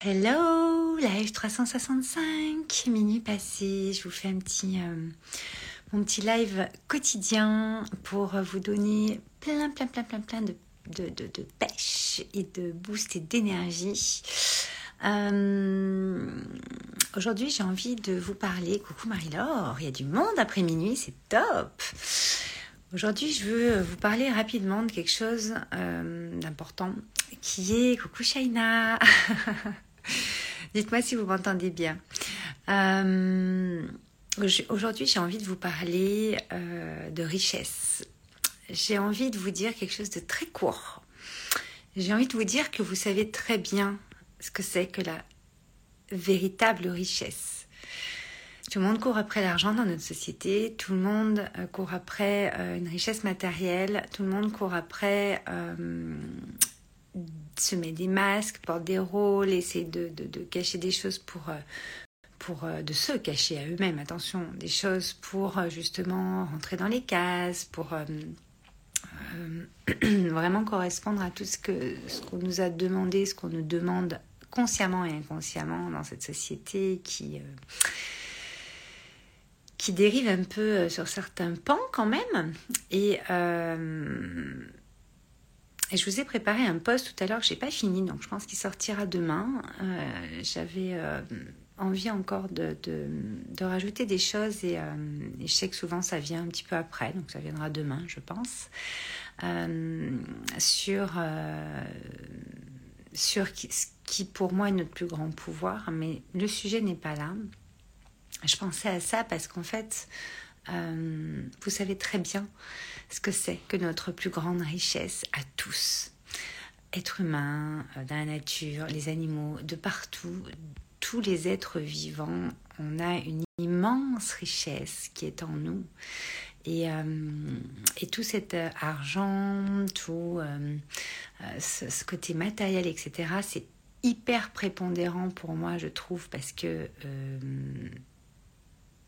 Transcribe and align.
Hello, 0.00 0.96
live 0.96 1.32
365, 1.32 2.86
minuit 2.86 3.18
passé, 3.18 3.92
je 3.92 4.04
vous 4.04 4.12
fais 4.12 4.28
un 4.28 4.38
petit, 4.38 4.78
euh, 4.78 5.10
mon 5.92 6.04
petit 6.04 6.20
live 6.20 6.68
quotidien 6.86 7.82
pour 8.04 8.28
vous 8.28 8.60
donner 8.60 9.20
plein, 9.40 9.68
plein, 9.70 9.88
plein, 9.88 10.04
plein, 10.04 10.20
plein 10.20 10.42
de, 10.42 10.54
de, 10.86 11.46
pêche 11.58 12.22
et 12.32 12.44
de 12.44 12.70
boost 12.70 13.16
et 13.16 13.20
d'énergie. 13.20 14.22
Euh, 15.04 16.30
aujourd'hui, 17.16 17.50
j'ai 17.50 17.64
envie 17.64 17.96
de 17.96 18.16
vous 18.16 18.34
parler. 18.36 18.78
Coucou 18.78 19.08
Marie-Laure, 19.08 19.78
il 19.80 19.84
y 19.86 19.88
a 19.88 19.90
du 19.90 20.04
monde 20.04 20.38
après 20.38 20.62
minuit, 20.62 20.94
c'est 20.94 21.14
top. 21.28 21.82
Aujourd'hui, 22.94 23.32
je 23.32 23.44
veux 23.46 23.80
vous 23.80 23.96
parler 23.96 24.30
rapidement 24.30 24.84
de 24.84 24.92
quelque 24.92 25.10
chose 25.10 25.54
euh, 25.74 26.38
d'important 26.38 26.94
qui 27.40 27.90
est 27.90 28.00
coucou 28.00 28.22
Shaina. 28.22 29.00
Dites-moi 30.78 31.02
si 31.02 31.16
vous 31.16 31.26
m'entendez 31.26 31.70
bien. 31.70 31.98
Euh, 32.68 33.82
aujourd'hui, 34.68 35.06
j'ai 35.06 35.18
envie 35.18 35.38
de 35.38 35.44
vous 35.44 35.56
parler 35.56 36.38
euh, 36.52 37.10
de 37.10 37.24
richesse. 37.24 38.06
J'ai 38.70 38.96
envie 38.96 39.32
de 39.32 39.38
vous 39.38 39.50
dire 39.50 39.74
quelque 39.74 39.92
chose 39.92 40.10
de 40.10 40.20
très 40.20 40.46
court. 40.46 41.02
J'ai 41.96 42.14
envie 42.14 42.28
de 42.28 42.32
vous 42.32 42.44
dire 42.44 42.70
que 42.70 42.84
vous 42.84 42.94
savez 42.94 43.28
très 43.32 43.58
bien 43.58 43.98
ce 44.38 44.52
que 44.52 44.62
c'est 44.62 44.86
que 44.86 45.02
la 45.02 45.24
véritable 46.12 46.86
richesse. 46.86 47.66
Tout 48.70 48.78
le 48.78 48.84
monde 48.84 49.00
court 49.00 49.18
après 49.18 49.42
l'argent 49.42 49.74
dans 49.74 49.84
notre 49.84 50.00
société, 50.00 50.76
tout 50.78 50.92
le 50.92 51.00
monde 51.00 51.44
euh, 51.58 51.66
court 51.66 51.92
après 51.92 52.54
une 52.78 52.86
richesse 52.86 53.24
matérielle, 53.24 54.06
tout 54.14 54.22
le 54.22 54.28
monde 54.28 54.52
court 54.52 54.74
après 54.74 55.42
se 57.58 57.76
met 57.76 57.92
des 57.92 58.08
masques, 58.08 58.60
porte 58.64 58.84
des 58.84 58.98
rôles, 58.98 59.50
essaie 59.50 59.84
de, 59.84 60.08
de, 60.08 60.40
cacher 60.40 60.78
des 60.78 60.90
choses 60.90 61.18
pour, 61.18 61.48
euh, 61.48 61.58
pour 62.38 62.64
euh, 62.64 62.82
de 62.82 62.92
se 62.92 63.12
cacher 63.12 63.58
à 63.58 63.66
eux-mêmes, 63.66 63.98
attention, 63.98 64.44
des 64.54 64.68
choses 64.68 65.14
pour 65.14 65.58
euh, 65.58 65.68
justement 65.68 66.46
rentrer 66.46 66.76
dans 66.76 66.88
les 66.88 67.02
cases, 67.02 67.64
pour 67.64 67.88
vraiment 70.02 70.64
correspondre 70.64 71.22
à 71.22 71.30
tout 71.30 71.44
ce 71.44 71.58
ce 72.06 72.20
qu'on 72.22 72.38
nous 72.38 72.60
a 72.60 72.70
demandé, 72.70 73.26
ce 73.26 73.34
qu'on 73.34 73.48
nous 73.48 73.62
demande 73.62 74.20
consciemment 74.50 75.04
et 75.04 75.12
inconsciemment 75.12 75.90
dans 75.90 76.02
cette 76.02 76.22
société 76.22 77.00
qui 77.04 77.40
qui 79.76 79.92
dérive 79.92 80.28
un 80.28 80.42
peu 80.42 80.88
sur 80.88 81.06
certains 81.06 81.54
pans 81.54 81.78
quand 81.92 82.06
même. 82.06 82.54
Et 82.90 83.20
je 85.96 86.04
vous 86.04 86.20
ai 86.20 86.24
préparé 86.24 86.62
un 86.62 86.78
post 86.78 87.14
tout 87.14 87.24
à 87.24 87.26
l'heure 87.26 87.40
que 87.40 87.46
j'ai 87.46 87.56
pas 87.56 87.70
fini, 87.70 88.02
donc 88.02 88.22
je 88.22 88.28
pense 88.28 88.44
qu'il 88.44 88.58
sortira 88.58 89.06
demain. 89.06 89.62
Euh, 89.82 90.40
j'avais 90.42 90.94
euh, 90.94 91.20
envie 91.78 92.10
encore 92.10 92.48
de, 92.50 92.76
rajouter 93.60 94.04
des 94.04 94.18
choses 94.18 94.64
et, 94.64 94.78
euh, 94.78 94.82
et, 95.40 95.46
je 95.46 95.52
sais 95.52 95.68
que 95.68 95.76
souvent 95.76 96.02
ça 96.02 96.18
vient 96.18 96.42
un 96.42 96.46
petit 96.46 96.64
peu 96.64 96.76
après, 96.76 97.12
donc 97.12 97.30
ça 97.30 97.38
viendra 97.38 97.70
demain, 97.70 98.02
je 98.06 98.20
pense, 98.20 98.68
sur, 100.58 101.12
sur 103.14 103.46
ce 103.46 103.86
qui 104.04 104.24
pour 104.24 104.52
moi 104.52 104.68
est 104.68 104.72
notre 104.72 104.90
plus 104.90 105.06
grand 105.06 105.30
pouvoir, 105.30 105.90
mais 105.90 106.22
le 106.34 106.48
sujet 106.48 106.82
n'est 106.82 106.94
pas 106.94 107.14
là. 107.14 107.32
Je 108.44 108.56
pensais 108.56 108.88
à 108.88 109.00
ça 109.00 109.24
parce 109.24 109.48
qu'en 109.48 109.62
fait, 109.62 110.06
euh, 110.70 111.42
vous 111.62 111.70
savez 111.70 111.96
très 111.96 112.18
bien 112.18 112.46
ce 113.10 113.20
que 113.20 113.30
c'est 113.30 113.58
que 113.68 113.76
notre 113.76 114.12
plus 114.12 114.30
grande 114.30 114.60
richesse 114.60 115.24
à 115.32 115.40
tous. 115.56 116.12
Êtres 116.92 117.20
humains, 117.20 117.86
euh, 117.96 118.04
dans 118.04 118.16
la 118.16 118.24
nature, 118.24 118.86
les 118.86 119.08
animaux, 119.08 119.58
de 119.62 119.76
partout, 119.76 120.42
tous 121.00 121.20
les 121.20 121.48
êtres 121.48 121.80
vivants, 121.80 122.48
on 122.78 122.98
a 122.98 123.16
une 123.18 123.44
immense 123.58 124.32
richesse 124.32 125.10
qui 125.14 125.26
est 125.26 125.42
en 125.42 125.48
nous. 125.48 125.84
Et, 126.64 126.90
euh, 126.90 127.02
et 127.98 128.06
tout 128.06 128.22
cet 128.22 128.54
argent, 128.80 129.86
tout 129.94 130.40
ce, 131.58 132.04
côté 132.04 132.34
matériel, 132.34 132.86
etc., 132.86 133.32
c'est 133.42 133.64
hyper 134.02 134.50
prépondérant 134.50 135.30
pour 135.30 135.54
moi, 135.54 135.78
je 135.78 135.88
trouve, 135.88 136.28
parce 136.28 136.52
que 136.52 136.90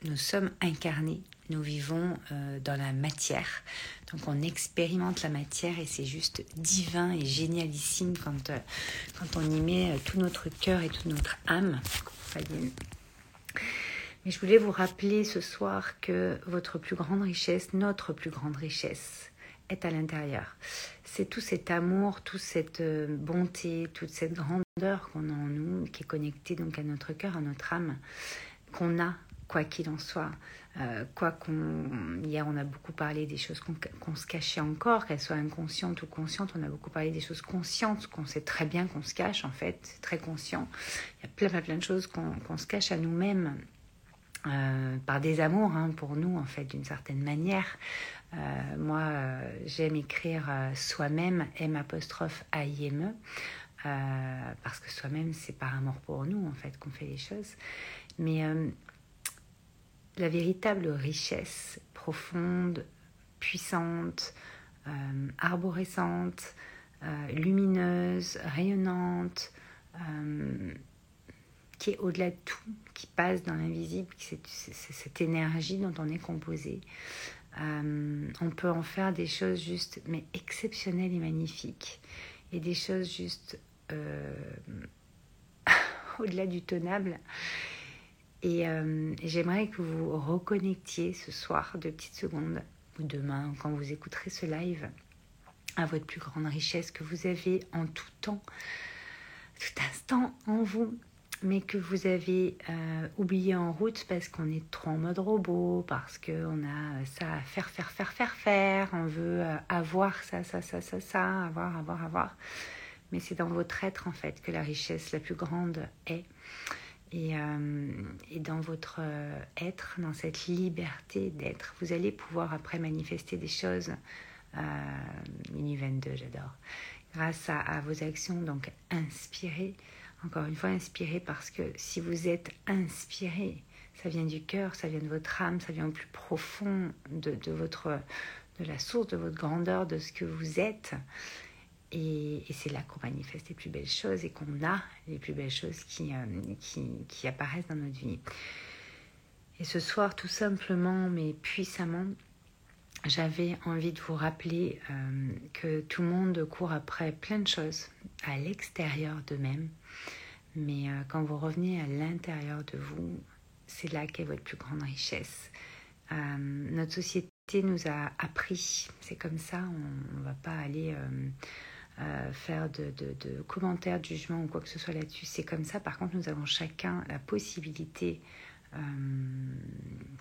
nous 0.04 0.16
sommes 0.16 0.50
incarnés, 0.62 1.22
nous 1.50 1.60
vivons 1.60 2.16
euh, 2.32 2.58
dans 2.60 2.76
la 2.76 2.92
matière. 2.92 3.48
Donc 4.12 4.22
on 4.26 4.40
expérimente 4.40 5.22
la 5.22 5.28
matière 5.28 5.78
et 5.78 5.84
c'est 5.84 6.04
juste 6.04 6.42
divin 6.56 7.12
et 7.12 7.24
génialissime 7.24 8.16
quand, 8.16 8.50
euh, 8.50 8.58
quand 9.18 9.36
on 9.36 9.42
y 9.42 9.60
met 9.60 9.90
euh, 9.90 9.98
tout 10.04 10.18
notre 10.18 10.48
cœur 10.48 10.80
et 10.80 10.88
toute 10.88 11.06
notre 11.06 11.36
âme. 11.46 11.80
Mais 14.24 14.30
je 14.30 14.38
voulais 14.38 14.58
vous 14.58 14.70
rappeler 14.70 15.24
ce 15.24 15.40
soir 15.40 16.00
que 16.00 16.38
votre 16.46 16.78
plus 16.78 16.96
grande 16.96 17.22
richesse, 17.22 17.72
notre 17.72 18.12
plus 18.12 18.30
grande 18.30 18.56
richesse, 18.56 19.30
est 19.68 19.84
à 19.84 19.90
l'intérieur. 19.90 20.56
C'est 21.04 21.28
tout 21.28 21.40
cet 21.40 21.70
amour, 21.70 22.22
toute 22.22 22.40
cette 22.40 22.82
bonté, 22.82 23.88
toute 23.94 24.10
cette 24.10 24.34
grandeur 24.34 25.10
qu'on 25.12 25.30
a 25.30 25.32
en 25.32 25.46
nous, 25.46 25.84
qui 25.86 26.02
est 26.02 26.06
connectée 26.06 26.54
donc 26.54 26.78
à 26.78 26.82
notre 26.82 27.12
cœur, 27.12 27.36
à 27.36 27.40
notre 27.40 27.72
âme, 27.72 27.96
qu'on 28.72 29.00
a 29.00 29.14
quoi 29.50 29.64
qu'il 29.64 29.88
en 29.90 29.98
soit. 29.98 30.30
Euh, 30.80 31.04
quoi 31.16 31.32
qu'on. 31.32 32.22
Hier, 32.22 32.46
on 32.46 32.56
a 32.56 32.62
beaucoup 32.62 32.92
parlé 32.92 33.26
des 33.26 33.36
choses 33.36 33.60
qu'on 33.60 34.14
se 34.14 34.26
cachait 34.26 34.60
encore, 34.60 35.06
qu'elles 35.06 35.20
soient 35.20 35.36
inconscientes 35.36 36.02
ou 36.02 36.06
conscientes. 36.06 36.52
On 36.56 36.62
a 36.62 36.68
beaucoup 36.68 36.90
parlé 36.90 37.10
des 37.10 37.20
choses 37.20 37.42
conscientes, 37.42 38.06
qu'on 38.06 38.26
sait 38.26 38.42
très 38.42 38.64
bien 38.64 38.86
qu'on 38.86 39.02
se 39.02 39.12
cache, 39.12 39.44
en 39.44 39.50
fait, 39.50 39.98
très 40.02 40.18
conscient. 40.18 40.68
Il 41.18 41.26
y 41.26 41.26
a 41.26 41.32
plein, 41.34 41.48
plein, 41.48 41.62
plein 41.62 41.76
de 41.78 41.82
choses 41.82 42.06
qu'on 42.06 42.56
se 42.56 42.66
cache 42.66 42.92
à 42.92 42.96
nous-mêmes. 42.96 43.56
Euh, 44.46 44.96
par 45.04 45.20
des 45.20 45.40
amours 45.40 45.72
hein, 45.72 45.90
pour 45.94 46.16
nous 46.16 46.38
en 46.38 46.46
fait 46.46 46.64
d'une 46.64 46.86
certaine 46.86 47.22
manière 47.22 47.76
euh, 48.32 48.38
moi 48.78 49.02
j'aime 49.66 49.96
écrire 49.96 50.48
soi-même 50.74 51.44
M 51.58 51.76
apostrophe 51.76 52.42
A 52.50 52.64
I 52.64 52.90
E 52.90 53.84
parce 54.62 54.80
que 54.80 54.90
soi-même 54.90 55.34
c'est 55.34 55.52
par 55.52 55.76
amour 55.76 55.96
pour 56.06 56.24
nous 56.24 56.48
en 56.48 56.54
fait 56.54 56.78
qu'on 56.78 56.88
fait 56.88 57.04
les 57.04 57.18
choses 57.18 57.54
mais 58.18 58.42
la 60.20 60.28
véritable 60.28 60.88
richesse 60.88 61.80
profonde, 61.94 62.84
puissante, 63.40 64.34
euh, 64.86 65.28
arborescente, 65.38 66.54
euh, 67.02 67.26
lumineuse, 67.32 68.38
rayonnante, 68.44 69.52
euh, 69.96 70.72
qui 71.78 71.90
est 71.90 71.98
au-delà 71.98 72.30
de 72.30 72.36
tout, 72.44 72.58
qui 72.94 73.06
passe 73.06 73.42
dans 73.42 73.54
l'invisible, 73.54 74.08
c'est 74.18 74.92
cette 74.92 75.20
énergie 75.20 75.78
dont 75.78 75.94
on 75.98 76.08
est 76.08 76.18
composé. 76.18 76.80
on 77.58 78.50
peut 78.54 78.70
en 78.70 78.82
faire 78.82 79.12
des 79.12 79.26
choses 79.26 79.62
juste, 79.62 80.00
mais 80.06 80.24
exceptionnelles 80.34 81.12
et 81.12 81.18
magnifiques, 81.18 82.00
et 82.52 82.60
des 82.60 82.74
choses 82.74 83.10
juste 83.10 83.58
au-delà 86.18 86.46
du 86.46 86.62
tenable. 86.62 87.18
Euh, 88.44 89.14
et 89.22 89.28
j'aimerais 89.28 89.68
que 89.68 89.82
vous 89.82 90.16
reconnectiez 90.16 91.12
ce 91.12 91.30
soir, 91.30 91.76
de 91.78 91.90
petites 91.90 92.14
secondes, 92.14 92.62
ou 92.98 93.02
demain, 93.02 93.52
quand 93.60 93.70
vous 93.70 93.92
écouterez 93.92 94.30
ce 94.30 94.46
live, 94.46 94.88
à 95.76 95.86
votre 95.86 96.06
plus 96.06 96.20
grande 96.20 96.46
richesse 96.46 96.90
que 96.90 97.04
vous 97.04 97.26
avez 97.26 97.60
en 97.72 97.86
tout 97.86 98.08
temps, 98.20 98.42
tout 99.58 99.82
instant 99.90 100.34
en 100.46 100.62
vous, 100.62 100.98
mais 101.42 101.60
que 101.60 101.78
vous 101.78 102.06
avez 102.06 102.56
euh, 102.68 103.08
oublié 103.16 103.54
en 103.54 103.72
route 103.72 104.04
parce 104.08 104.28
qu'on 104.28 104.50
est 104.50 104.68
trop 104.70 104.90
en 104.90 104.98
mode 104.98 105.18
robot, 105.18 105.84
parce 105.86 106.18
qu'on 106.18 106.64
a 106.64 107.04
ça 107.04 107.34
à 107.34 107.40
faire, 107.40 107.70
faire, 107.70 107.90
faire, 107.90 108.12
faire, 108.12 108.34
faire, 108.34 108.88
on 108.92 109.04
veut 109.04 109.42
euh, 109.42 109.56
avoir 109.68 110.22
ça, 110.22 110.44
ça, 110.44 110.60
ça, 110.60 110.80
ça, 110.80 111.00
ça, 111.00 111.44
avoir, 111.44 111.76
avoir, 111.76 112.04
avoir. 112.04 112.36
Mais 113.12 113.20
c'est 113.20 113.34
dans 113.34 113.48
votre 113.48 113.84
être 113.84 114.08
en 114.08 114.12
fait 114.12 114.40
que 114.42 114.50
la 114.52 114.62
richesse 114.62 115.12
la 115.12 115.20
plus 115.20 115.34
grande 115.34 115.88
est. 116.06 116.24
Et, 117.12 117.36
euh, 117.36 117.88
et, 118.30 118.38
dans 118.38 118.60
votre 118.60 118.96
euh, 119.00 119.38
être, 119.56 119.96
dans 119.98 120.12
cette 120.12 120.46
liberté 120.46 121.30
d'être, 121.30 121.74
vous 121.80 121.92
allez 121.92 122.12
pouvoir 122.12 122.54
après 122.54 122.78
manifester 122.78 123.36
des 123.36 123.48
choses. 123.48 123.90
Euh, 124.56 124.60
Mini 125.52 125.76
22, 125.76 126.14
j'adore. 126.14 126.54
Grâce 127.14 127.48
à, 127.48 127.80
vos 127.80 128.04
actions, 128.04 128.40
donc 128.42 128.70
inspirez. 128.90 129.74
Encore 130.24 130.44
une 130.44 130.54
fois, 130.54 130.70
inspirez 130.70 131.18
parce 131.18 131.50
que 131.50 131.62
si 131.74 132.00
vous 132.00 132.28
êtes 132.28 132.50
inspiré, 132.68 133.64
ça 134.02 134.08
vient 134.08 134.24
du 134.24 134.42
cœur, 134.42 134.76
ça 134.76 134.86
vient 134.86 135.00
de 135.00 135.08
votre 135.08 135.42
âme, 135.42 135.60
ça 135.60 135.72
vient 135.72 135.86
au 135.86 135.90
plus 135.90 136.06
profond 136.12 136.92
de, 137.10 137.50
votre, 137.50 137.98
de 138.60 138.64
la 138.64 138.78
source 138.78 139.08
de 139.08 139.16
votre 139.16 139.34
grandeur, 139.34 139.86
de 139.86 139.98
ce 139.98 140.12
que 140.12 140.24
vous 140.24 140.60
êtes. 140.60 140.94
Et, 141.92 142.44
c'est 142.52 142.70
là 142.70 142.82
qu'on 142.82 143.00
manifeste 143.02 143.48
les 143.48 143.54
plus 143.54 143.70
belles 143.70 143.88
choses 143.88 144.24
et 144.24 144.30
qu'on 144.30 144.64
a 144.64 144.82
les 145.08 145.18
plus 145.18 145.32
belles 145.32 145.50
choses 145.50 145.82
qui, 145.84 146.14
euh, 146.14 146.54
qui, 146.60 146.88
qui, 147.08 147.26
apparaissent 147.26 147.66
dans 147.68 147.74
notre 147.74 147.98
vie. 147.98 148.18
Et 149.58 149.64
ce 149.64 149.80
soir, 149.80 150.14
tout 150.14 150.28
simplement, 150.28 151.08
mais 151.08 151.34
puissamment, 151.42 152.06
j'avais 153.06 153.58
envie 153.64 153.92
de 153.92 154.00
vous 154.00 154.14
rappeler 154.14 154.78
euh, 154.90 155.32
que 155.52 155.80
tout 155.80 156.02
le 156.02 156.08
monde 156.08 156.44
court 156.44 156.72
après 156.72 157.12
plein 157.12 157.40
de 157.40 157.48
choses 157.48 157.88
à 158.24 158.38
l'extérieur 158.38 159.16
d'eux-mêmes, 159.26 159.68
Mais 160.54 160.88
euh, 160.88 161.02
quand 161.08 161.24
vous 161.24 161.38
revenez 161.38 161.80
à 161.80 161.86
l'intérieur 161.86 162.62
de 162.64 162.78
vous, 162.78 163.18
c'est 163.66 163.92
là 163.92 164.06
qu'est 164.06 164.24
votre 164.24 164.42
plus 164.42 164.56
grande 164.56 164.82
richesse. 164.82 165.50
Notre 166.10 166.92
société 166.92 167.62
nous 167.62 167.86
a 167.86 168.10
appris, 168.18 168.88
c'est 169.00 169.14
comme 169.14 169.38
ça, 169.38 169.58
on 169.58 170.18
ne 170.18 170.24
va 170.24 170.34
pas 170.42 170.58
aller 170.58 170.92
euh, 172.00 172.32
faire 172.32 172.68
de, 172.70 173.42
commentaires, 173.46 174.00
de 174.00 174.06
jugements 174.06 174.42
ou 174.42 174.46
quoi 174.46 174.60
que 174.60 174.68
ce 174.68 174.78
soit 174.78 174.94
là-dessus. 174.94 175.26
C'est 175.26 175.44
comme 175.44 175.64
ça, 175.64 175.80
par 175.80 175.98
contre, 175.98 176.16
nous 176.16 176.28
avons 176.28 176.46
chacun 176.46 177.04
la 177.08 177.18
possibilité, 177.18 178.20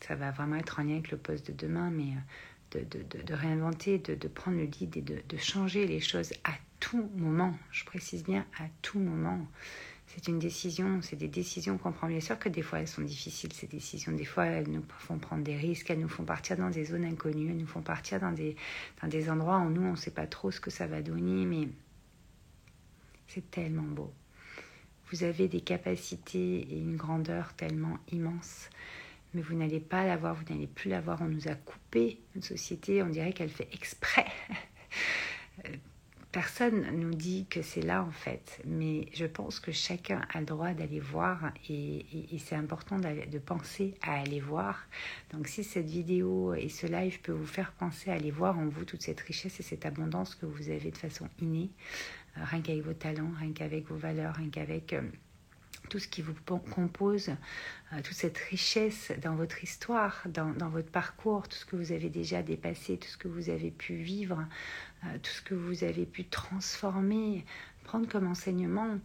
ça 0.01 0.15
va 0.15 0.31
vraiment 0.31 0.55
être 0.55 0.79
en 0.79 0.83
lien 0.83 0.93
avec 0.93 1.11
le 1.11 1.17
poste 1.17 1.51
de 1.51 1.53
demain, 1.53 1.91
mais 1.91 2.15
de, 2.71 2.83
de, 3.23 3.33
réinventer, 3.33 3.97
de, 3.97 4.27
prendre 4.27 4.57
le 4.57 4.65
lead 4.65 4.97
et 4.97 5.01
de, 5.01 5.37
changer 5.37 5.87
les 5.87 5.99
choses 5.99 6.33
à 6.43 6.53
tout 6.79 7.09
moment. 7.15 7.55
Je 7.71 7.83
précise 7.85 8.23
bien 8.23 8.45
à 8.59 8.65
tout 8.81 8.99
moment. 8.99 9.45
C'est 10.09 10.27
une 10.27 10.39
décision, 10.39 11.01
c'est 11.03 11.15
des 11.15 11.27
décisions 11.27 11.77
qu'on 11.77 11.91
prend. 11.91 12.07
Bien 12.07 12.19
sûr 12.19 12.39
que 12.39 12.49
des 12.49 12.63
fois 12.63 12.79
elles 12.79 12.87
sont 12.87 13.03
difficiles, 13.03 13.53
ces 13.53 13.67
décisions. 13.67 14.11
Des 14.11 14.25
fois 14.25 14.45
elles 14.45 14.67
nous 14.67 14.83
font 14.97 15.19
prendre 15.19 15.43
des 15.43 15.55
risques, 15.55 15.91
elles 15.91 15.99
nous 15.99 16.09
font 16.09 16.23
partir 16.23 16.57
dans 16.57 16.71
des 16.71 16.85
zones 16.85 17.05
inconnues, 17.05 17.51
elles 17.51 17.57
nous 17.57 17.67
font 17.67 17.81
partir 17.81 18.19
dans 18.19 18.31
des, 18.31 18.55
endroits 19.29 19.59
où 19.59 19.69
nous 19.69 19.83
on 19.83 19.91
ne 19.91 19.95
sait 19.95 20.11
pas 20.11 20.25
trop 20.25 20.49
ce 20.49 20.59
que 20.59 20.71
ça 20.71 20.87
va 20.87 21.03
donner, 21.03 21.45
mais 21.45 21.67
c'est 23.27 23.51
tellement 23.51 23.83
beau. 23.83 24.11
Vous 25.11 25.23
avez 25.23 25.47
des 25.47 25.61
capacités 25.61 26.61
et 26.61 26.79
une 26.79 26.97
grandeur 26.97 27.53
tellement 27.53 27.97
immense 28.11 28.69
mais 29.33 29.41
vous 29.41 29.55
n'allez 29.55 29.79
pas 29.79 30.05
l'avoir, 30.05 30.33
vous 30.33 30.51
n'allez 30.51 30.67
plus 30.67 30.89
l'avoir. 30.89 31.21
On 31.21 31.27
nous 31.27 31.47
a 31.47 31.55
coupé 31.55 32.19
une 32.35 32.41
société, 32.41 33.03
on 33.03 33.09
dirait 33.09 33.33
qu'elle 33.33 33.49
fait 33.49 33.69
exprès. 33.73 34.25
Personne 36.31 36.85
nous 36.95 37.15
dit 37.15 37.47
que 37.49 37.63
c'est 37.63 37.81
là 37.81 38.03
en 38.03 38.11
fait, 38.11 38.61
mais 38.63 39.07
je 39.13 39.25
pense 39.25 39.59
que 39.59 39.71
chacun 39.71 40.21
a 40.31 40.39
le 40.39 40.45
droit 40.45 40.73
d'aller 40.73 40.99
voir 40.99 41.51
et, 41.67 42.05
c'est 42.37 42.55
important 42.55 42.99
de 42.99 43.39
penser 43.39 43.95
à 44.03 44.19
aller 44.19 44.39
voir. 44.39 44.87
Donc 45.31 45.47
si 45.47 45.63
cette 45.63 45.89
vidéo 45.89 46.53
et 46.53 46.69
ce 46.69 46.85
live 46.85 47.19
peut 47.21 47.31
vous 47.31 47.47
faire 47.47 47.71
penser 47.71 48.11
à 48.11 48.13
aller 48.13 48.29
voir 48.29 48.59
en 48.59 48.67
vous 48.67 48.85
toute 48.85 49.01
cette 49.01 49.21
richesse 49.21 49.59
et 49.59 49.63
cette 49.63 49.87
abondance 49.87 50.35
que 50.35 50.45
vous 50.45 50.69
avez 50.69 50.91
de 50.91 50.97
façon 50.97 51.27
innée, 51.41 51.71
euh, 52.37 52.41
rien 52.43 52.61
qu'avec 52.61 52.83
vos 52.83 52.93
talents, 52.93 53.31
rien 53.39 53.51
qu'avec 53.51 53.87
vos 53.87 53.97
valeurs, 53.97 54.35
rien 54.35 54.49
qu'avec... 54.49 54.93
Euh, 54.93 55.01
tout 55.89 55.99
ce 55.99 56.07
qui 56.07 56.21
vous 56.21 56.33
compose, 56.43 57.29
euh, 57.93 58.01
toute 58.03 58.15
cette 58.15 58.37
richesse 58.37 59.11
dans 59.21 59.35
votre 59.35 59.63
histoire, 59.63 60.23
dans, 60.27 60.69
votre 60.69 60.89
parcours, 60.89 61.47
tout 61.47 61.57
ce 61.57 61.65
que 61.65 61.75
vous 61.75 61.91
avez 61.91 62.09
déjà 62.09 62.43
dépassé, 62.43 62.97
tout 62.97 63.07
ce 63.07 63.17
que 63.17 63.27
vous 63.27 63.49
avez 63.49 63.71
pu 63.71 63.95
vivre, 63.95 64.45
euh, 65.05 65.17
tout 65.21 65.31
ce 65.31 65.41
que 65.41 65.55
vous 65.55 65.83
avez 65.83 66.05
pu 66.05 66.25
transformer, 66.25 67.45
prendre 67.83 68.07
comme 68.07 68.27
enseignement. 68.27 68.99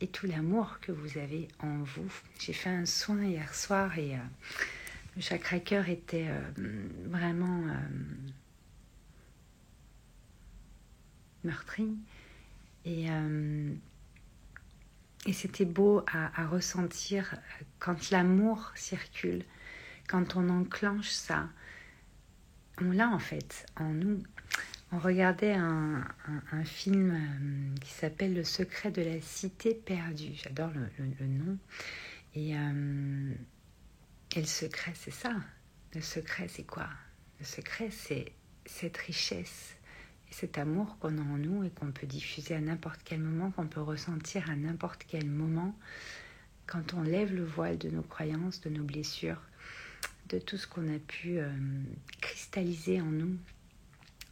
Et 0.00 0.08
tout 0.08 0.26
l'amour 0.26 0.78
que 0.80 0.92
vous 0.92 1.16
avez 1.16 1.48
en 1.60 1.78
vous. 1.82 2.12
J'ai 2.38 2.52
fait 2.52 2.68
un 2.68 2.84
soin 2.84 3.24
hier 3.24 3.54
soir 3.54 3.98
et 3.98 4.14
euh, 4.14 4.18
le 5.16 5.22
chakra 5.22 5.58
cœur 5.58 5.88
était 5.88 6.28
vraiment 7.06 7.62
meurtri. 11.44 11.96
Et, 12.86 13.10
euh, 13.10 13.74
et 15.26 15.32
c'était 15.32 15.64
beau 15.64 16.04
à, 16.06 16.46
ressentir 16.46 17.34
quand 17.80 18.10
l'amour 18.10 18.70
circule, 18.76 19.44
quand 20.08 20.36
on 20.36 20.48
enclenche 20.48 21.10
ça. 21.10 21.48
On 22.80 22.92
l'a 22.92 23.08
en 23.08 23.18
fait 23.18 23.66
en 23.76 23.88
nous. 23.88 24.22
On 24.92 24.98
regardait 24.98 25.54
un, 25.54 26.04
film 26.64 27.10
euh, 27.10 27.80
qui 27.80 27.90
s'appelle 27.90 28.34
Le 28.34 28.44
secret 28.44 28.92
de 28.92 29.02
la 29.02 29.20
cité 29.20 29.74
perdue. 29.74 30.34
J'adore 30.34 30.70
le, 30.70 31.26
nom. 31.26 31.58
Et, 32.36 32.56
euh, 32.56 33.34
et 34.36 34.40
le 34.40 34.46
secret, 34.46 34.92
c'est 34.94 35.10
ça. 35.10 35.34
Le 35.92 36.00
secret, 36.00 36.46
c'est 36.48 36.66
quoi? 36.66 36.88
Le 37.40 37.44
secret, 37.46 37.88
c'est 37.90 38.32
cette 38.64 38.96
richesse 38.98 39.75
cet 40.30 40.58
amour 40.58 40.98
qu'on 40.98 41.18
a 41.18 41.20
en 41.20 41.38
nous 41.38 41.64
et 41.64 41.70
qu'on 41.70 41.92
peut 41.92 42.06
diffuser 42.06 42.54
à 42.54 42.60
n'importe 42.60 43.00
quel 43.04 43.20
moment, 43.20 43.50
qu'on 43.50 43.66
peut 43.66 43.80
ressentir 43.80 44.50
à 44.50 44.56
n'importe 44.56 45.04
quel 45.06 45.28
moment, 45.28 45.74
quand 46.66 46.94
on 46.94 47.02
lève 47.02 47.34
le 47.34 47.44
voile 47.44 47.78
de 47.78 47.88
nos 47.88 48.02
croyances, 48.02 48.60
de 48.60 48.70
nos 48.70 48.84
blessures, 48.84 49.40
de 50.28 50.38
tout 50.38 50.56
ce 50.56 50.66
qu'on 50.66 50.92
a 50.94 50.98
pu 50.98 51.38
euh, 51.38 51.48
cristalliser 52.20 53.00
en 53.00 53.06
nous. 53.06 53.36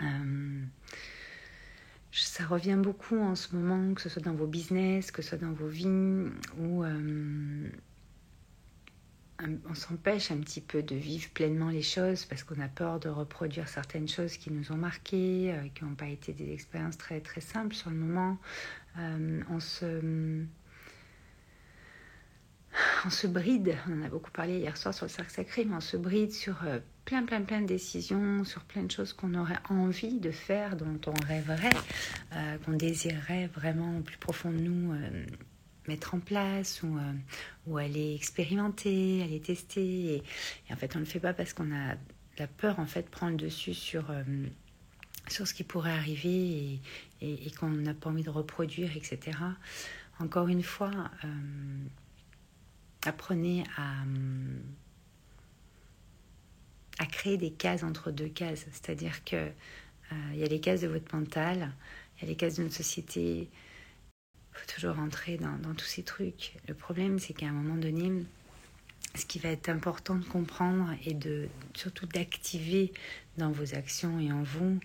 Euh, 0.02 0.64
ça 2.12 2.44
revient 2.46 2.78
beaucoup 2.80 3.18
en 3.18 3.34
ce 3.34 3.54
moment, 3.54 3.94
que 3.94 4.00
ce 4.00 4.08
soit 4.08 4.22
dans 4.22 4.34
vos 4.34 4.46
business, 4.46 5.10
que 5.10 5.22
ce 5.22 5.30
soit 5.30 5.38
dans 5.38 5.52
vos 5.52 5.68
vies, 5.68 5.86
ou 6.58 6.84
euh, 6.84 7.68
on 9.68 9.74
s'empêche 9.74 10.30
un 10.30 10.38
petit 10.38 10.60
peu 10.60 10.82
de 10.82 10.94
vivre 10.94 11.28
pleinement 11.30 11.70
les 11.70 11.82
choses 11.82 12.24
parce 12.24 12.44
qu'on 12.44 12.60
a 12.60 12.68
peur 12.68 13.00
de 13.00 13.08
reproduire 13.08 13.68
certaines 13.68 14.08
choses 14.08 14.36
qui 14.36 14.50
nous 14.52 14.72
ont 14.72 14.76
marquées, 14.76 15.52
euh, 15.52 15.68
qui 15.74 15.84
n'ont 15.84 15.94
pas 15.94 16.08
été 16.08 16.32
des 16.32 16.52
expériences 16.52 16.98
très 16.98 17.20
très 17.20 17.40
simples 17.40 17.74
sur 17.74 17.90
le 17.90 17.96
moment. 17.96 18.38
Euh, 18.98 19.40
on 19.50 19.60
se 19.60 20.44
on 23.06 23.10
se 23.10 23.26
bride, 23.26 23.76
on 23.88 24.00
en 24.00 24.04
a 24.04 24.08
beaucoup 24.08 24.30
parlé 24.30 24.58
hier 24.58 24.76
soir 24.76 24.92
sur 24.92 25.06
le 25.06 25.10
cercle 25.10 25.30
sacré, 25.30 25.64
mais 25.64 25.76
on 25.76 25.80
se 25.80 25.96
bride 25.96 26.32
sur 26.32 26.56
euh, 26.64 26.80
plein 27.04 27.24
plein 27.24 27.42
plein 27.42 27.60
de 27.60 27.66
décisions, 27.66 28.44
sur 28.44 28.62
plein 28.64 28.82
de 28.82 28.90
choses 28.90 29.12
qu'on 29.12 29.34
aurait 29.34 29.60
envie 29.68 30.18
de 30.20 30.30
faire, 30.30 30.76
dont 30.76 31.00
on 31.06 31.26
rêverait, 31.26 31.70
qu'on 32.64 32.72
désirerait 32.72 33.46
vraiment 33.48 33.98
au 33.98 34.00
plus 34.00 34.16
profond 34.16 34.50
de 34.50 34.58
nous 34.58 34.94
mettre 35.88 36.14
en 36.14 36.20
place 36.20 36.82
ou, 36.82 36.98
euh, 36.98 37.12
ou 37.66 37.78
aller 37.78 38.14
expérimenter, 38.14 39.22
aller 39.22 39.40
tester. 39.40 40.16
Et, 40.16 40.22
en 40.72 40.76
fait, 40.76 40.94
on 40.96 41.00
ne 41.00 41.04
le 41.04 41.10
fait 41.10 41.20
pas 41.20 41.34
parce 41.34 41.52
qu'on 41.52 41.74
a 41.74 41.94
la 42.38 42.46
peur, 42.46 42.78
en 42.78 42.86
fait, 42.86 43.08
prend 43.08 43.28
le 43.28 43.36
dessus 43.36 43.74
sur, 43.74 44.10
euh, 44.10 44.22
sur 45.28 45.46
ce 45.46 45.54
qui 45.54 45.64
pourrait 45.64 45.92
arriver 45.92 46.80
et, 47.20 47.50
qu'on 47.52 47.70
n'a 47.70 47.94
pas 47.94 48.10
envie 48.10 48.22
de 48.22 48.30
reproduire, 48.30 48.96
etc. 48.96 49.38
Encore 50.18 50.48
une 50.48 50.62
fois, 50.62 51.10
euh, 51.24 51.28
apprenez 53.06 53.64
à, 53.76 54.04
à 56.98 57.06
créer 57.06 57.36
des 57.36 57.50
cases 57.50 57.82
entre 57.82 58.10
deux 58.10 58.28
cases. 58.28 58.66
C'est-à-dire 58.72 59.24
que 59.24 59.50
il 60.32 60.38
y 60.38 60.44
a 60.44 60.46
les 60.46 60.60
cases 60.60 60.82
de 60.82 60.86
votre 60.86 61.12
mental, 61.12 61.72
il 62.16 62.22
y 62.22 62.24
a 62.26 62.28
les 62.28 62.36
cases 62.36 62.54
d'une 62.54 62.70
société, 62.70 63.48
faut 63.48 63.73
toujours 64.66 64.96
rentrer 64.96 65.38
dans, 65.38 65.74
tous 65.74 65.86
ces 65.86 66.02
trucs. 66.02 66.54
Le 66.68 66.74
problème, 66.74 67.18
c'est 67.18 67.34
qu'à 67.34 67.46
un 67.46 67.52
moment 67.52 67.76
donné, 67.76 68.24
ce 69.14 69.26
qui 69.26 69.38
va 69.38 69.50
être 69.50 69.68
important 69.68 70.16
de 70.16 70.24
comprendre 70.24 70.90
et 71.04 71.14
de 71.14 71.48
surtout 71.74 72.06
d'activer 72.06 72.92
dans 73.36 73.50
vos 73.50 73.74
actions 73.74 74.18
et 74.20 74.32
en 74.32 74.42
vous, 74.42 74.80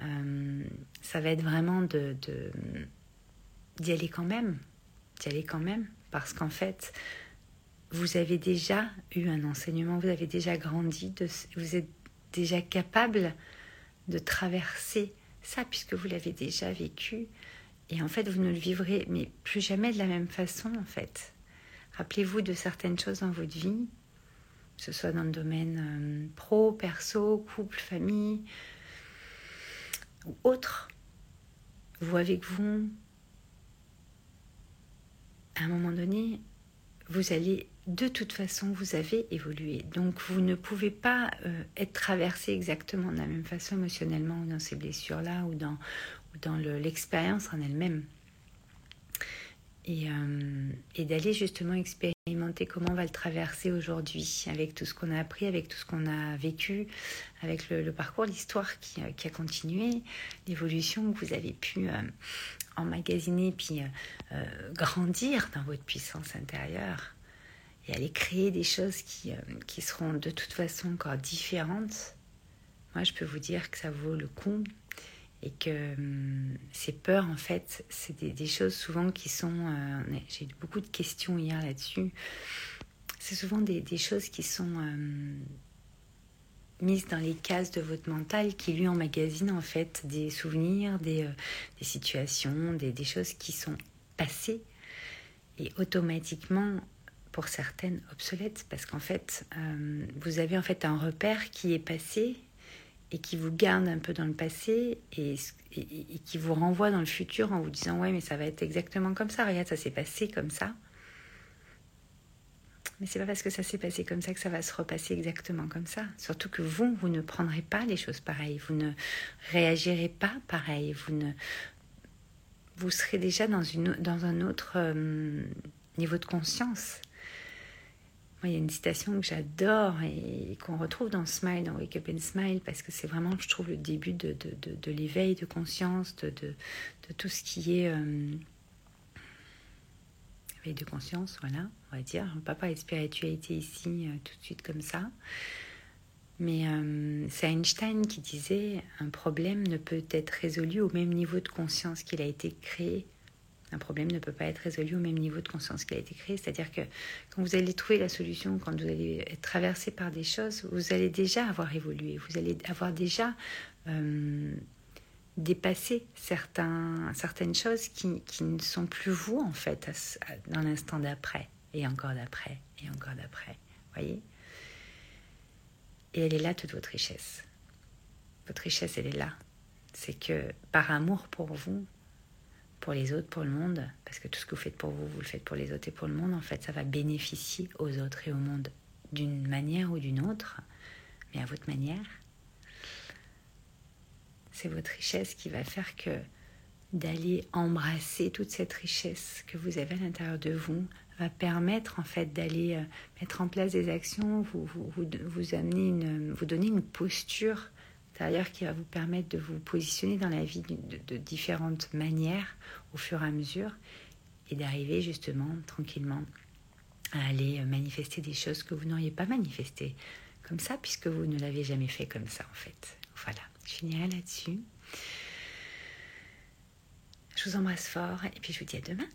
euh, 0.00 0.64
ça 1.00 1.20
va 1.20 1.30
être 1.30 1.42
vraiment 1.42 1.82
d'y 1.82 3.92
aller 3.92 4.08
quand 4.08 4.24
même, 4.24 4.58
d'y 5.20 5.28
aller 5.28 5.44
quand 5.44 5.60
même, 5.60 5.86
parce 6.10 6.32
qu'en 6.32 6.50
fait, 6.50 6.92
vous 7.90 8.16
avez 8.16 8.38
déjà 8.38 8.86
eu 9.14 9.28
un 9.28 9.44
enseignement, 9.44 9.98
vous 9.98 10.08
avez 10.08 10.26
déjà 10.26 10.56
grandi, 10.56 11.14
vous 11.56 11.76
êtes 11.76 11.88
déjà 12.32 12.62
capable 12.62 13.34
de 14.08 14.18
traverser 14.18 15.12
ça 15.42 15.64
puisque 15.64 15.94
vous 15.94 16.08
l'avez 16.08 16.32
déjà 16.32 16.72
vécu. 16.72 17.26
Et 17.92 18.00
en 18.00 18.08
fait, 18.08 18.26
vous 18.26 18.40
ne 18.40 18.48
le 18.48 18.58
vivrez 18.58 19.04
mais 19.10 19.30
plus 19.44 19.60
jamais 19.60 19.92
de 19.92 19.98
la 19.98 20.06
même 20.06 20.26
façon, 20.26 20.72
en 20.76 20.84
fait. 20.84 21.34
Rappelez-vous 21.92 22.40
de 22.40 22.54
certaines 22.54 22.98
choses 22.98 23.20
dans 23.20 23.30
votre 23.30 23.52
vie, 23.52 23.86
que 24.78 24.82
ce 24.82 24.92
soit 24.92 25.12
dans 25.12 25.24
le 25.24 25.30
domaine 25.30 25.78
euh, 25.78 26.34
pro, 26.34 26.72
perso, 26.72 27.44
couple, 27.54 27.78
famille 27.78 28.44
ou 30.24 30.34
autre. 30.42 30.88
Vous 32.00 32.16
avec 32.16 32.46
vous, 32.46 32.88
à 35.56 35.64
un 35.64 35.68
moment 35.68 35.92
donné, 35.92 36.40
vous 37.10 37.34
allez 37.34 37.68
de 37.86 38.06
toute 38.06 38.32
façon, 38.32 38.70
vous 38.72 38.94
avez 38.94 39.26
évolué. 39.32 39.84
Donc, 39.92 40.20
vous 40.28 40.40
ne 40.40 40.54
pouvez 40.54 40.90
pas 40.90 41.30
euh, 41.44 41.64
être 41.76 41.92
traversé 41.92 42.52
exactement 42.52 43.10
de 43.10 43.18
la 43.18 43.26
même 43.26 43.44
façon 43.44 43.76
émotionnellement 43.76 44.40
ou 44.42 44.46
dans 44.46 44.60
ces 44.60 44.76
blessures-là 44.76 45.44
ou 45.44 45.54
dans, 45.54 45.76
l'expérience 46.56 47.52
en 47.52 47.60
elle-même. 47.60 48.04
Et, 49.84 50.08
euh, 50.08 50.70
et 50.94 51.04
d'aller 51.04 51.32
justement 51.32 51.74
expérimenter 51.74 52.66
comment 52.66 52.92
on 52.92 52.94
va 52.94 53.02
le 53.02 53.10
traverser 53.10 53.72
aujourd'hui, 53.72 54.44
avec 54.46 54.76
tout 54.76 54.84
ce 54.84 54.94
qu'on 54.94 55.10
a 55.10 55.18
appris, 55.18 55.46
avec 55.46 55.66
tout 55.66 55.76
ce 55.76 55.84
qu'on 55.84 56.06
a 56.06 56.36
vécu, 56.36 56.86
avec 57.42 57.68
le, 57.68 57.90
parcours, 57.90 58.26
l'histoire 58.26 58.78
qui, 58.78 59.02
euh, 59.02 59.10
qui, 59.16 59.26
a 59.26 59.30
continué, 59.30 60.02
l'évolution 60.46 61.12
que 61.12 61.26
vous 61.26 61.34
avez 61.34 61.52
pu 61.52 61.88
emmagasiner, 62.76 63.50
puis 63.50 63.82
grandir 64.72 65.50
dans 65.52 65.62
votre 65.64 65.82
puissance 65.82 66.36
intérieure, 66.36 67.12
et 67.88 67.94
aller 67.94 68.10
créer 68.10 68.50
des 68.50 68.62
choses 68.62 69.02
qui, 69.02 69.32
qui 69.66 69.80
seront 69.80 70.12
de 70.14 70.30
toute 70.30 70.52
façon 70.52 70.92
encore 70.92 71.16
différentes. 71.16 72.16
Moi, 72.94 73.04
je 73.04 73.12
peux 73.12 73.24
vous 73.24 73.38
dire 73.38 73.70
que 73.70 73.78
ça 73.78 73.90
vaut 73.90 74.14
le 74.14 74.28
coup 74.28 74.62
et 75.42 75.50
que 75.50 75.94
hum, 75.94 76.56
ces 76.70 76.92
peurs, 76.92 77.26
en 77.26 77.36
fait, 77.36 77.84
c'est 77.88 78.16
des, 78.16 78.46
choses 78.46 78.74
souvent 78.74 79.10
qui 79.10 79.28
sont... 79.28 79.52
Euh, 79.52 80.18
j'ai 80.28 80.44
eu 80.44 80.54
beaucoup 80.60 80.80
de 80.80 80.86
questions 80.86 81.36
hier 81.38 81.60
là-dessus. 81.60 82.12
C'est 83.18 83.34
souvent 83.34 83.58
des, 83.58 83.84
choses 83.96 84.28
qui 84.28 84.42
sont 84.42 84.64
hum, 84.64 85.40
mises 86.80 87.06
dans 87.08 87.18
les 87.18 87.34
cases 87.34 87.72
de 87.72 87.80
votre 87.80 88.08
mental, 88.08 88.54
qui 88.54 88.72
lui 88.72 88.86
emmagasine 88.86 89.50
en 89.50 89.60
fait 89.60 90.02
des 90.04 90.30
souvenirs, 90.30 90.98
des, 91.00 91.24
euh, 91.24 91.32
situations, 91.80 92.74
des 92.74 93.04
choses 93.04 93.32
qui 93.32 93.50
sont 93.50 93.76
passées 94.16 94.62
et 95.58 95.72
automatiquement 95.78 96.80
pour 97.32 97.48
certaines 97.48 98.00
obsolètes 98.12 98.66
parce 98.68 98.86
qu'en 98.86 99.00
fait 99.00 99.44
hum, 99.56 100.06
vous 100.20 100.38
avez 100.38 100.56
en 100.56 100.62
fait 100.62 100.84
un 100.84 100.96
repère 100.96 101.50
qui 101.50 101.74
est 101.74 101.78
passé 101.78 102.36
et 103.10 103.18
qui 103.18 103.36
vous 103.36 103.50
garde 103.50 103.88
un 103.88 103.98
peu 103.98 104.12
dans 104.12 104.24
le 104.24 104.32
passé 104.32 104.98
et, 105.16 105.36
qui 106.24 106.38
vous 106.38 106.54
renvoie 106.54 106.90
dans 106.90 107.00
le 107.00 107.06
futur 107.06 107.52
en 107.52 107.60
vous 107.60 107.70
disant 107.70 107.98
ouais 107.98 108.12
mais 108.12 108.20
ça 108.20 108.36
va 108.36 108.44
être 108.44 108.62
exactement 108.62 109.14
comme 109.14 109.30
ça, 109.30 109.46
regarde 109.46 109.66
ça 109.66 109.76
s'est 109.76 109.90
passé 109.90 110.28
comme 110.28 110.50
ça. 110.50 110.74
Mais 113.00 113.06
c'est 113.08 113.18
pas 113.18 113.26
parce 113.26 113.42
que 113.42 113.50
ça 113.50 113.64
s'est 113.64 113.78
passé 113.78 114.04
comme 114.04 114.22
ça 114.22 114.32
que 114.32 114.38
ça 114.38 114.48
va 114.48 114.62
se 114.62 114.72
repasser 114.72 115.14
exactement 115.14 115.66
comme 115.66 115.86
ça. 115.86 116.04
Surtout 116.18 116.48
que 116.48 116.62
vous, 116.62 116.94
vous 117.00 117.08
ne 117.08 117.20
prendrez 117.20 117.62
pas 117.62 117.84
les 117.84 117.96
choses 117.96 118.20
pareilles, 118.20 118.58
vous 118.68 118.74
ne 118.74 118.92
réagirez 119.50 120.08
pas 120.08 120.32
pareil, 120.46 120.92
vous 120.92 121.18
vous 122.76 122.90
serez 122.90 123.18
déjà 123.18 123.46
dans, 123.48 123.62
une, 123.62 123.94
dans 123.98 124.24
un 124.24 124.40
autre 124.40 124.74
euh, 124.76 125.42
niveau 125.98 126.16
de 126.16 126.24
conscience 126.24 127.00
il 128.44 128.52
y 128.52 128.54
a 128.56 128.58
une 128.58 128.70
citation 128.70 129.20
que 129.20 129.26
j'adore 129.26 129.94
et 130.02 130.58
qu'on 130.64 130.76
retrouve 130.76 131.10
dans 131.10 131.26
Smile, 131.26 131.64
dans 131.64 131.74
Wake 131.74 131.96
Up 131.96 132.08
and 132.12 132.18
Smile, 132.18 132.60
parce 132.64 132.82
que 132.82 132.90
c'est 132.90 133.06
vraiment, 133.06 133.30
je 133.38 133.48
trouve, 133.48 133.68
le 133.68 133.76
début 133.76 134.12
de, 134.12 134.32
de, 134.32 134.74
de, 134.74 134.90
l'éveil 134.90 135.34
de 135.34 135.46
conscience, 135.46 136.16
de, 136.16 136.32
tout 137.16 137.28
ce 137.28 137.42
qui 137.42 137.78
est 137.78 137.88
euh, 137.88 138.32
éveil 140.62 140.74
de 140.74 140.84
conscience, 140.84 141.38
voilà, 141.40 141.68
on 141.92 141.96
va 141.96 142.02
dire. 142.02 142.36
Parler 142.44 142.74
de 142.74 142.78
spiritualité 142.80 143.54
ici 143.54 144.08
euh, 144.08 144.16
tout 144.24 144.36
de 144.38 144.44
suite 144.44 144.62
comme 144.62 144.82
ça. 144.82 145.10
Mais 146.38 146.66
euh, 146.66 147.26
c'est 147.28 147.50
Einstein 147.50 148.04
qui 148.06 148.20
disait 148.20 148.82
un 148.98 149.10
problème 149.10 149.66
ne 149.68 149.76
peut 149.76 150.04
être 150.10 150.30
résolu 150.30 150.80
au 150.80 150.90
même 150.92 151.12
niveau 151.12 151.38
de 151.38 151.48
conscience 151.48 152.02
qu'il 152.02 152.20
a 152.20 152.24
été 152.24 152.56
créé 152.60 153.06
un 153.72 153.78
problème 153.78 154.10
ne 154.10 154.18
peut 154.18 154.32
pas 154.32 154.44
être 154.44 154.58
résolu 154.58 154.96
au 154.96 155.00
même 155.00 155.18
niveau 155.18 155.40
de 155.40 155.48
conscience 155.48 155.84
qu'il 155.84 155.96
a 155.96 156.00
été 156.00 156.14
créé. 156.14 156.36
C'est-à-dire 156.36 156.70
que 156.70 156.82
quand 157.30 157.42
vous 157.42 157.56
allez 157.56 157.72
trouver 157.72 157.98
la 157.98 158.08
solution, 158.08 158.58
quand 158.58 158.78
vous 158.78 158.86
allez 158.86 159.24
être 159.26 159.40
traversé 159.40 159.90
par 159.90 160.10
des 160.10 160.24
choses, 160.24 160.64
vous 160.70 160.92
allez 160.92 161.08
déjà 161.08 161.46
avoir 161.46 161.74
évolué, 161.74 162.18
vous 162.18 162.38
allez 162.38 162.58
avoir 162.68 162.92
déjà 162.92 163.34
euh, 163.88 164.54
dépassé 165.36 166.04
certains, 166.14 167.12
certaines 167.14 167.54
choses 167.54 167.88
qui, 167.88 168.20
ne 168.42 168.58
sont 168.58 168.86
plus 168.86 169.12
vous, 169.12 169.40
en 169.40 169.52
fait, 169.52 169.90
dans 170.48 170.60
l'instant 170.60 170.98
d'après, 170.98 171.48
et 171.72 171.86
encore 171.86 172.14
d'après, 172.14 172.58
et 172.82 172.90
encore 172.90 173.14
d'après. 173.14 173.56
voyez? 173.94 174.20
Et 176.14 176.26
elle 176.26 176.34
est 176.34 176.38
là, 176.38 176.54
toute 176.54 176.72
votre 176.72 176.90
richesse. 176.90 177.42
Votre 178.46 178.62
richesse, 178.62 178.98
elle 178.98 179.06
est 179.06 179.16
là. 179.16 179.32
C'est 179.94 180.18
que 180.18 180.52
par 180.72 180.90
amour 180.90 181.26
pour 181.28 181.54
vous, 181.54 181.86
pour 182.82 182.92
les 182.92 183.12
autres, 183.12 183.28
pour 183.28 183.44
le 183.44 183.50
monde, 183.50 183.88
parce 184.04 184.18
que 184.18 184.26
tout 184.26 184.40
ce 184.40 184.44
que 184.44 184.56
vous 184.56 184.60
faites 184.60 184.76
pour 184.76 184.90
vous, 184.90 185.06
vous 185.06 185.20
le 185.20 185.24
faites 185.24 185.44
pour 185.44 185.56
les 185.56 185.72
autres 185.72 185.86
et 185.86 185.92
pour 185.92 186.08
le 186.08 186.14
monde, 186.14 186.34
en 186.34 186.40
fait, 186.40 186.64
ça 186.64 186.72
va 186.72 186.82
bénéficier 186.82 187.68
aux 187.78 187.96
autres 187.98 188.26
et 188.26 188.32
au 188.32 188.36
monde 188.36 188.68
d'une 189.12 189.46
manière 189.46 189.92
ou 189.92 190.00
d'une 190.00 190.20
autre, 190.20 190.60
mais 191.32 191.40
à 191.40 191.44
votre 191.44 191.68
manière. 191.70 192.04
C'est 194.50 194.68
votre 194.68 194.90
richesse 194.90 195.34
qui 195.34 195.48
va 195.48 195.62
faire 195.62 195.94
que 195.94 196.18
d'aller 196.92 197.46
embrasser 197.52 198.30
toute 198.30 198.50
cette 198.50 198.72
richesse 198.72 199.44
que 199.46 199.56
vous 199.56 199.78
avez 199.78 199.94
à 199.94 199.98
l'intérieur 199.98 200.38
de 200.38 200.52
vous 200.52 200.84
va 201.20 201.30
permettre 201.30 202.00
en 202.00 202.04
fait 202.04 202.32
d'aller 202.32 202.74
euh, 202.74 202.82
mettre 203.20 203.42
en 203.42 203.48
place 203.48 203.72
des 203.72 203.90
actions, 203.90 204.42
vous, 204.42 204.64
vous, 204.64 204.90
vous, 204.96 205.54
amener 205.54 205.88
une, 205.88 206.32
vous 206.32 206.46
donner 206.46 206.66
une 206.66 206.82
posture 206.82 207.70
qui 208.52 208.64
va 208.64 208.72
vous 208.72 208.84
permettre 208.84 209.28
de 209.30 209.38
vous 209.38 209.58
positionner 209.58 210.16
dans 210.16 210.28
la 210.28 210.44
vie 210.44 210.62
de, 210.62 211.16
différentes 211.16 211.92
manières 211.92 212.56
au 212.94 212.96
fur 212.96 213.22
et 213.22 213.26
à 213.26 213.30
mesure 213.30 213.74
et 214.50 214.56
d'arriver 214.56 215.00
justement 215.00 215.54
tranquillement 215.66 216.22
à 217.12 217.28
aller 217.28 217.64
manifester 217.64 218.20
des 218.20 218.32
choses 218.32 218.62
que 218.62 218.74
vous 218.74 218.86
n'auriez 218.86 219.10
pas 219.10 219.26
manifestées 219.26 219.94
comme 220.42 220.60
ça 220.60 220.76
puisque 220.78 221.06
vous 221.06 221.26
ne 221.26 221.38
l'avez 221.38 221.64
jamais 221.64 221.88
fait 221.88 222.06
comme 222.06 222.28
ça 222.28 222.44
en 222.50 222.54
fait. 222.54 222.98
Voilà, 223.16 223.40
je 223.64 223.72
finirai 223.72 224.08
là-dessus. 224.08 224.60
Je 227.36 227.50
vous 227.50 227.56
embrasse 227.56 227.88
fort 227.88 228.24
et 228.24 228.40
puis 228.40 228.52
je 228.52 228.60
vous 228.60 228.64
dis 228.64 228.76
à 228.76 228.80
demain. 228.80 229.08